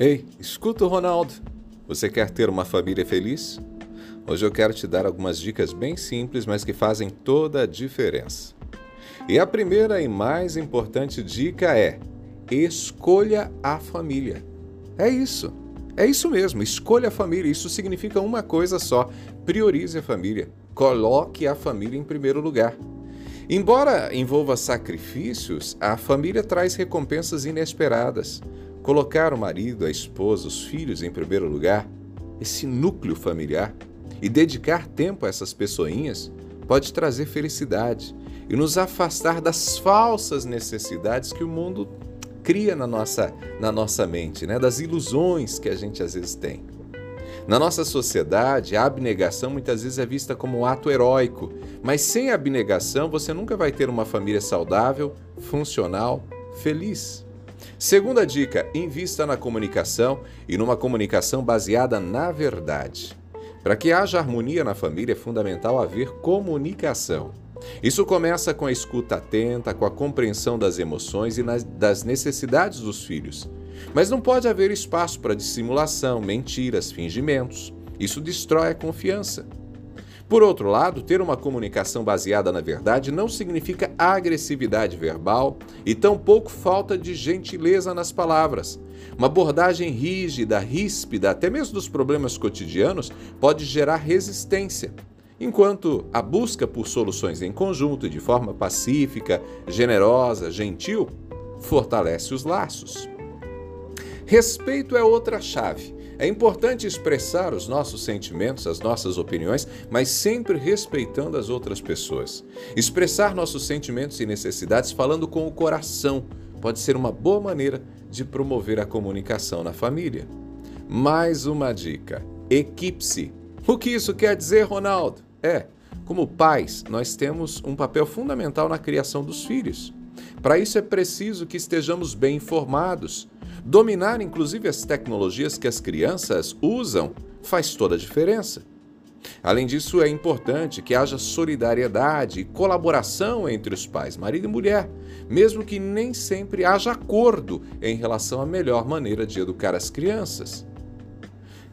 Ei, 0.00 0.24
escuta 0.38 0.84
o 0.84 0.88
Ronaldo. 0.88 1.34
Você 1.88 2.08
quer 2.08 2.30
ter 2.30 2.48
uma 2.48 2.64
família 2.64 3.04
feliz? 3.04 3.60
Hoje 4.28 4.46
eu 4.46 4.50
quero 4.52 4.72
te 4.72 4.86
dar 4.86 5.04
algumas 5.04 5.40
dicas 5.40 5.72
bem 5.72 5.96
simples, 5.96 6.46
mas 6.46 6.62
que 6.62 6.72
fazem 6.72 7.10
toda 7.10 7.62
a 7.62 7.66
diferença. 7.66 8.54
E 9.28 9.40
a 9.40 9.46
primeira 9.46 10.00
e 10.00 10.06
mais 10.06 10.56
importante 10.56 11.20
dica 11.20 11.76
é: 11.76 11.98
escolha 12.48 13.50
a 13.60 13.80
família. 13.80 14.44
É 14.96 15.08
isso. 15.08 15.52
É 15.96 16.06
isso 16.06 16.30
mesmo, 16.30 16.62
escolha 16.62 17.08
a 17.08 17.10
família. 17.10 17.50
Isso 17.50 17.68
significa 17.68 18.20
uma 18.20 18.40
coisa 18.40 18.78
só: 18.78 19.10
priorize 19.44 19.98
a 19.98 20.02
família. 20.02 20.48
Coloque 20.76 21.44
a 21.44 21.56
família 21.56 21.98
em 21.98 22.04
primeiro 22.04 22.40
lugar. 22.40 22.72
Embora 23.50 24.14
envolva 24.14 24.56
sacrifícios, 24.56 25.76
a 25.80 25.96
família 25.96 26.44
traz 26.44 26.76
recompensas 26.76 27.44
inesperadas. 27.44 28.40
Colocar 28.82 29.34
o 29.34 29.38
marido, 29.38 29.84
a 29.84 29.90
esposa, 29.90 30.48
os 30.48 30.64
filhos 30.64 31.02
em 31.02 31.10
primeiro 31.10 31.48
lugar, 31.48 31.88
esse 32.40 32.66
núcleo 32.66 33.14
familiar, 33.16 33.74
e 34.20 34.28
dedicar 34.28 34.86
tempo 34.86 35.26
a 35.26 35.28
essas 35.28 35.52
pessoinhas 35.52 36.32
pode 36.66 36.92
trazer 36.92 37.26
felicidade 37.26 38.14
e 38.48 38.56
nos 38.56 38.76
afastar 38.76 39.40
das 39.40 39.78
falsas 39.78 40.44
necessidades 40.44 41.32
que 41.32 41.44
o 41.44 41.48
mundo 41.48 41.88
cria 42.42 42.74
na 42.74 42.86
nossa, 42.86 43.32
na 43.60 43.70
nossa 43.70 44.06
mente, 44.06 44.46
né? 44.46 44.58
das 44.58 44.80
ilusões 44.80 45.58
que 45.58 45.68
a 45.68 45.74
gente 45.74 46.02
às 46.02 46.14
vezes 46.14 46.34
tem. 46.34 46.64
Na 47.46 47.58
nossa 47.58 47.84
sociedade, 47.84 48.76
a 48.76 48.84
abnegação 48.84 49.50
muitas 49.50 49.82
vezes 49.82 49.98
é 49.98 50.04
vista 50.04 50.34
como 50.34 50.58
um 50.58 50.66
ato 50.66 50.90
heróico, 50.90 51.52
mas 51.82 52.02
sem 52.02 52.30
abnegação 52.30 53.08
você 53.08 53.32
nunca 53.32 53.56
vai 53.56 53.72
ter 53.72 53.88
uma 53.88 54.04
família 54.04 54.40
saudável, 54.40 55.14
funcional, 55.38 56.22
feliz. 56.62 57.24
Segunda 57.78 58.26
dica: 58.26 58.66
invista 58.74 59.24
na 59.24 59.36
comunicação 59.36 60.20
e 60.48 60.58
numa 60.58 60.76
comunicação 60.76 61.44
baseada 61.44 62.00
na 62.00 62.32
verdade. 62.32 63.16
Para 63.62 63.76
que 63.76 63.92
haja 63.92 64.18
harmonia 64.18 64.64
na 64.64 64.74
família 64.74 65.12
é 65.12 65.16
fundamental 65.16 65.80
haver 65.80 66.10
comunicação. 66.20 67.32
Isso 67.80 68.04
começa 68.04 68.52
com 68.52 68.66
a 68.66 68.72
escuta 68.72 69.16
atenta, 69.16 69.74
com 69.74 69.84
a 69.84 69.90
compreensão 69.90 70.58
das 70.58 70.78
emoções 70.78 71.38
e 71.38 71.42
das 71.42 72.02
necessidades 72.02 72.80
dos 72.80 73.04
filhos. 73.04 73.48
Mas 73.94 74.10
não 74.10 74.20
pode 74.20 74.48
haver 74.48 74.70
espaço 74.72 75.20
para 75.20 75.34
dissimulação, 75.34 76.20
mentiras, 76.20 76.90
fingimentos. 76.90 77.72
Isso 77.98 78.20
destrói 78.20 78.70
a 78.70 78.74
confiança. 78.74 79.46
Por 80.28 80.42
outro 80.42 80.68
lado, 80.68 81.02
ter 81.02 81.22
uma 81.22 81.38
comunicação 81.38 82.04
baseada 82.04 82.52
na 82.52 82.60
verdade 82.60 83.10
não 83.10 83.28
significa 83.28 83.90
agressividade 83.96 84.94
verbal 84.94 85.56
e 85.86 85.94
tampouco 85.94 86.50
falta 86.50 86.98
de 86.98 87.14
gentileza 87.14 87.94
nas 87.94 88.12
palavras. 88.12 88.78
Uma 89.16 89.28
abordagem 89.28 89.90
rígida, 89.90 90.58
ríspida, 90.58 91.30
até 91.30 91.48
mesmo 91.48 91.72
dos 91.72 91.88
problemas 91.88 92.36
cotidianos, 92.36 93.10
pode 93.40 93.64
gerar 93.64 93.96
resistência, 93.96 94.92
enquanto 95.40 96.04
a 96.12 96.20
busca 96.20 96.66
por 96.66 96.86
soluções 96.86 97.40
em 97.40 97.50
conjunto 97.50 98.04
e 98.04 98.10
de 98.10 98.20
forma 98.20 98.52
pacífica, 98.52 99.40
generosa, 99.66 100.50
gentil, 100.50 101.08
fortalece 101.58 102.34
os 102.34 102.44
laços. 102.44 103.08
Respeito 104.26 104.94
é 104.94 105.02
outra 105.02 105.40
chave. 105.40 105.96
É 106.18 106.26
importante 106.26 106.84
expressar 106.84 107.54
os 107.54 107.68
nossos 107.68 108.02
sentimentos, 108.02 108.66
as 108.66 108.80
nossas 108.80 109.18
opiniões, 109.18 109.68
mas 109.88 110.08
sempre 110.08 110.58
respeitando 110.58 111.36
as 111.36 111.48
outras 111.48 111.80
pessoas. 111.80 112.44
Expressar 112.74 113.36
nossos 113.36 113.64
sentimentos 113.64 114.18
e 114.18 114.26
necessidades 114.26 114.90
falando 114.90 115.28
com 115.28 115.46
o 115.46 115.52
coração 115.52 116.26
pode 116.60 116.80
ser 116.80 116.96
uma 116.96 117.12
boa 117.12 117.40
maneira 117.40 117.80
de 118.10 118.24
promover 118.24 118.80
a 118.80 118.86
comunicação 118.86 119.62
na 119.62 119.72
família. 119.72 120.26
Mais 120.88 121.46
uma 121.46 121.72
dica: 121.72 122.24
equipe-se. 122.50 123.32
O 123.64 123.78
que 123.78 123.90
isso 123.90 124.12
quer 124.12 124.34
dizer, 124.34 124.62
Ronaldo? 124.62 125.22
É, 125.40 125.66
como 126.04 126.26
pais, 126.26 126.82
nós 126.90 127.14
temos 127.14 127.62
um 127.64 127.76
papel 127.76 128.06
fundamental 128.06 128.68
na 128.68 128.78
criação 128.78 129.22
dos 129.22 129.44
filhos. 129.44 129.94
Para 130.42 130.58
isso 130.58 130.78
é 130.78 130.82
preciso 130.82 131.46
que 131.46 131.56
estejamos 131.56 132.12
bem 132.12 132.36
informados 132.36 133.28
Dominar, 133.64 134.20
inclusive, 134.20 134.68
as 134.68 134.84
tecnologias 134.84 135.58
que 135.58 135.68
as 135.68 135.80
crianças 135.80 136.56
usam 136.60 137.12
faz 137.42 137.74
toda 137.74 137.94
a 137.94 137.98
diferença. 137.98 138.62
Além 139.42 139.66
disso, 139.66 140.02
é 140.02 140.08
importante 140.08 140.82
que 140.82 140.94
haja 140.94 141.18
solidariedade 141.18 142.40
e 142.40 142.44
colaboração 142.44 143.48
entre 143.48 143.74
os 143.74 143.86
pais, 143.86 144.16
marido 144.16 144.44
e 144.44 144.48
mulher, 144.48 144.88
mesmo 145.28 145.64
que 145.64 145.78
nem 145.78 146.14
sempre 146.14 146.64
haja 146.64 146.92
acordo 146.92 147.62
em 147.82 147.96
relação 147.96 148.40
à 148.40 148.46
melhor 148.46 148.86
maneira 148.86 149.26
de 149.26 149.40
educar 149.40 149.74
as 149.74 149.90
crianças. 149.90 150.66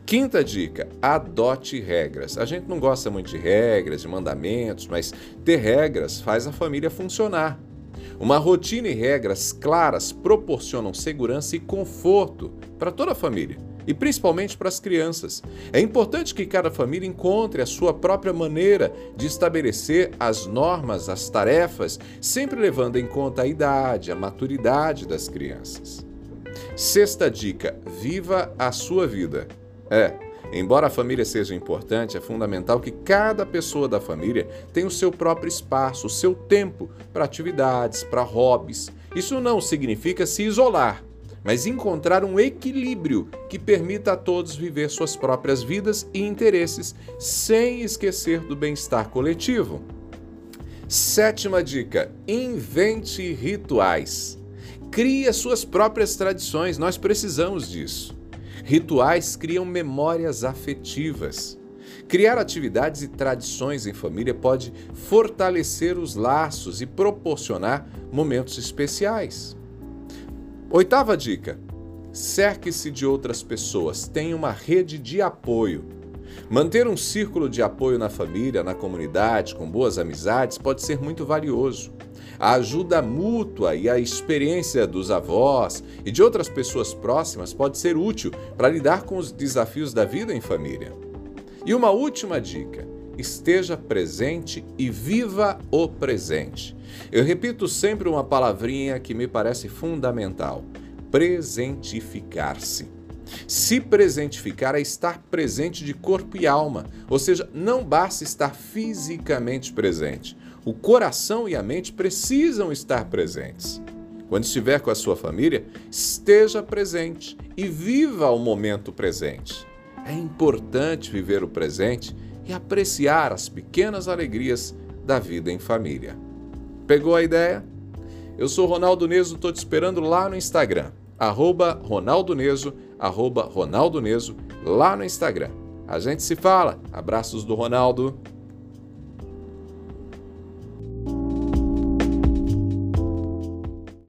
Quinta 0.05 0.43
dica: 0.43 0.87
adote 1.01 1.79
regras. 1.79 2.37
A 2.37 2.45
gente 2.45 2.67
não 2.67 2.79
gosta 2.79 3.09
muito 3.09 3.29
de 3.29 3.37
regras, 3.37 4.01
de 4.01 4.07
mandamentos, 4.07 4.87
mas 4.87 5.13
ter 5.43 5.57
regras 5.57 6.21
faz 6.21 6.45
a 6.45 6.51
família 6.51 6.89
funcionar. 6.89 7.59
Uma 8.19 8.37
rotina 8.37 8.87
e 8.87 8.93
regras 8.93 9.51
claras 9.51 10.11
proporcionam 10.11 10.93
segurança 10.93 11.55
e 11.55 11.59
conforto 11.59 12.51
para 12.77 12.91
toda 12.91 13.11
a 13.11 13.15
família 13.15 13.57
e 13.87 13.93
principalmente 13.93 14.57
para 14.57 14.67
as 14.67 14.79
crianças. 14.79 15.43
É 15.71 15.79
importante 15.79 16.33
que 16.33 16.45
cada 16.45 16.71
família 16.71 17.07
encontre 17.07 17.61
a 17.61 17.65
sua 17.65 17.93
própria 17.93 18.33
maneira 18.33 18.91
de 19.15 19.27
estabelecer 19.27 20.11
as 20.19 20.45
normas, 20.45 21.09
as 21.09 21.29
tarefas, 21.29 21.99
sempre 22.19 22.59
levando 22.59 22.97
em 22.97 23.05
conta 23.05 23.43
a 23.43 23.47
idade, 23.47 24.11
a 24.11 24.15
maturidade 24.15 25.07
das 25.07 25.27
crianças. 25.27 26.05
Sexta 26.75 27.29
dica: 27.29 27.77
viva 28.01 28.53
a 28.57 28.71
sua 28.71 29.05
vida. 29.05 29.47
É, 29.89 30.24
Embora 30.55 30.87
a 30.87 30.89
família 30.89 31.25
seja 31.25 31.53
importante, 31.53 32.15
é 32.15 32.21
fundamental 32.21 32.79
que 32.79 32.89
cada 32.89 33.45
pessoa 33.45 33.89
da 33.89 33.99
família 33.99 34.47
tenha 34.71 34.87
o 34.87 34.91
seu 34.91 35.11
próprio 35.11 35.49
espaço, 35.49 36.07
o 36.07 36.09
seu 36.09 36.33
tempo 36.33 36.89
para 37.11 37.25
atividades, 37.25 38.05
para 38.05 38.21
hobbies. 38.21 38.89
Isso 39.13 39.41
não 39.41 39.59
significa 39.59 40.25
se 40.25 40.43
isolar, 40.43 41.03
mas 41.43 41.65
encontrar 41.65 42.23
um 42.23 42.39
equilíbrio 42.39 43.27
que 43.49 43.59
permita 43.59 44.13
a 44.13 44.15
todos 44.15 44.55
viver 44.55 44.89
suas 44.89 45.13
próprias 45.13 45.61
vidas 45.61 46.07
e 46.13 46.21
interesses 46.21 46.95
sem 47.19 47.81
esquecer 47.81 48.39
do 48.39 48.55
bem-estar 48.55 49.09
coletivo. 49.09 49.83
Sétima 50.87 51.61
dica: 51.61 52.13
invente 52.25 53.33
rituais. 53.33 54.39
Crie 54.89 55.27
as 55.27 55.35
suas 55.35 55.65
próprias 55.65 56.15
tradições, 56.15 56.77
nós 56.77 56.97
precisamos 56.97 57.69
disso. 57.69 58.14
Rituais 58.67 59.35
criam 59.35 59.63
memórias 59.63 60.43
afetivas. 60.43 61.55
Criar 62.07 62.39
atividades 62.39 63.03
e 63.03 63.07
tradições 63.07 63.85
em 63.85 63.93
família 63.93 64.33
pode 64.33 64.73
fortalecer 64.91 65.99
os 65.99 66.15
laços 66.15 66.81
e 66.81 66.87
proporcionar 66.87 67.87
momentos 68.11 68.57
especiais. 68.57 69.55
Oitava 70.67 71.15
dica: 71.15 71.59
cerque-se 72.11 72.89
de 72.89 73.05
outras 73.05 73.43
pessoas, 73.43 74.07
tenha 74.07 74.35
uma 74.35 74.51
rede 74.51 74.97
de 74.97 75.21
apoio. 75.21 75.85
Manter 76.49 76.87
um 76.87 76.95
círculo 76.95 77.49
de 77.49 77.61
apoio 77.61 77.97
na 77.97 78.09
família, 78.09 78.63
na 78.63 78.75
comunidade, 78.75 79.55
com 79.55 79.69
boas 79.69 79.97
amizades, 79.97 80.57
pode 80.57 80.81
ser 80.81 80.99
muito 80.99 81.25
valioso. 81.25 81.91
A 82.37 82.53
ajuda 82.53 83.01
mútua 83.01 83.75
e 83.75 83.89
a 83.89 83.97
experiência 83.97 84.85
dos 84.85 85.09
avós 85.09 85.83
e 86.05 86.11
de 86.11 86.21
outras 86.21 86.49
pessoas 86.49 86.93
próximas 86.93 87.53
pode 87.53 87.77
ser 87.77 87.97
útil 87.97 88.31
para 88.57 88.69
lidar 88.69 89.03
com 89.03 89.17
os 89.17 89.31
desafios 89.31 89.93
da 89.93 90.05
vida 90.05 90.33
em 90.33 90.41
família. 90.41 90.93
E 91.65 91.73
uma 91.73 91.89
última 91.89 92.39
dica: 92.39 92.87
esteja 93.17 93.77
presente 93.77 94.63
e 94.77 94.89
viva 94.89 95.57
o 95.71 95.87
presente. 95.87 96.75
Eu 97.11 97.23
repito 97.23 97.67
sempre 97.67 98.07
uma 98.07 98.23
palavrinha 98.23 98.99
que 98.99 99.13
me 99.13 99.27
parece 99.27 99.67
fundamental: 99.67 100.63
presentificar-se. 101.09 102.94
Se 103.47 103.79
presentificar 103.79 104.75
é 104.75 104.81
estar 104.81 105.19
presente 105.29 105.83
de 105.83 105.93
corpo 105.93 106.37
e 106.37 106.47
alma, 106.47 106.85
ou 107.09 107.19
seja, 107.19 107.49
não 107.53 107.83
basta 107.83 108.23
estar 108.23 108.55
fisicamente 108.55 109.73
presente. 109.73 110.37
O 110.63 110.73
coração 110.73 111.47
e 111.47 111.55
a 111.55 111.61
mente 111.61 111.93
precisam 111.93 112.71
estar 112.71 113.05
presentes. 113.05 113.81
Quando 114.27 114.43
estiver 114.43 114.79
com 114.79 114.89
a 114.89 114.95
sua 114.95 115.15
família, 115.15 115.65
esteja 115.91 116.63
presente 116.63 117.37
e 117.55 117.67
viva 117.67 118.29
o 118.31 118.39
momento 118.39 118.91
presente. 118.91 119.65
É 120.05 120.13
importante 120.13 121.11
viver 121.11 121.43
o 121.43 121.47
presente 121.47 122.15
e 122.45 122.53
apreciar 122.53 123.31
as 123.31 123.47
pequenas 123.47 124.07
alegrias 124.07 124.75
da 125.05 125.19
vida 125.19 125.51
em 125.51 125.59
família. 125.59 126.17
Pegou 126.87 127.15
a 127.15 127.23
ideia? 127.23 127.63
Eu 128.37 128.47
sou 128.47 128.67
Ronaldo 128.67 129.07
Neso, 129.07 129.35
estou 129.35 129.51
te 129.51 129.57
esperando 129.57 130.01
lá 130.01 130.27
no 130.27 130.35
Instagram, 130.35 130.91
arroba 131.17 131.79
Ronaldo 131.83 132.35
Neso, 132.35 132.73
arroba 132.99 133.43
Ronaldo 133.43 134.01
Neso, 134.01 134.35
lá 134.63 134.95
no 134.95 135.03
Instagram. 135.03 135.49
A 135.87 135.99
gente 135.99 136.23
se 136.23 136.35
fala. 136.35 136.79
Abraços 136.91 137.43
do 137.43 137.53
Ronaldo. 137.53 138.19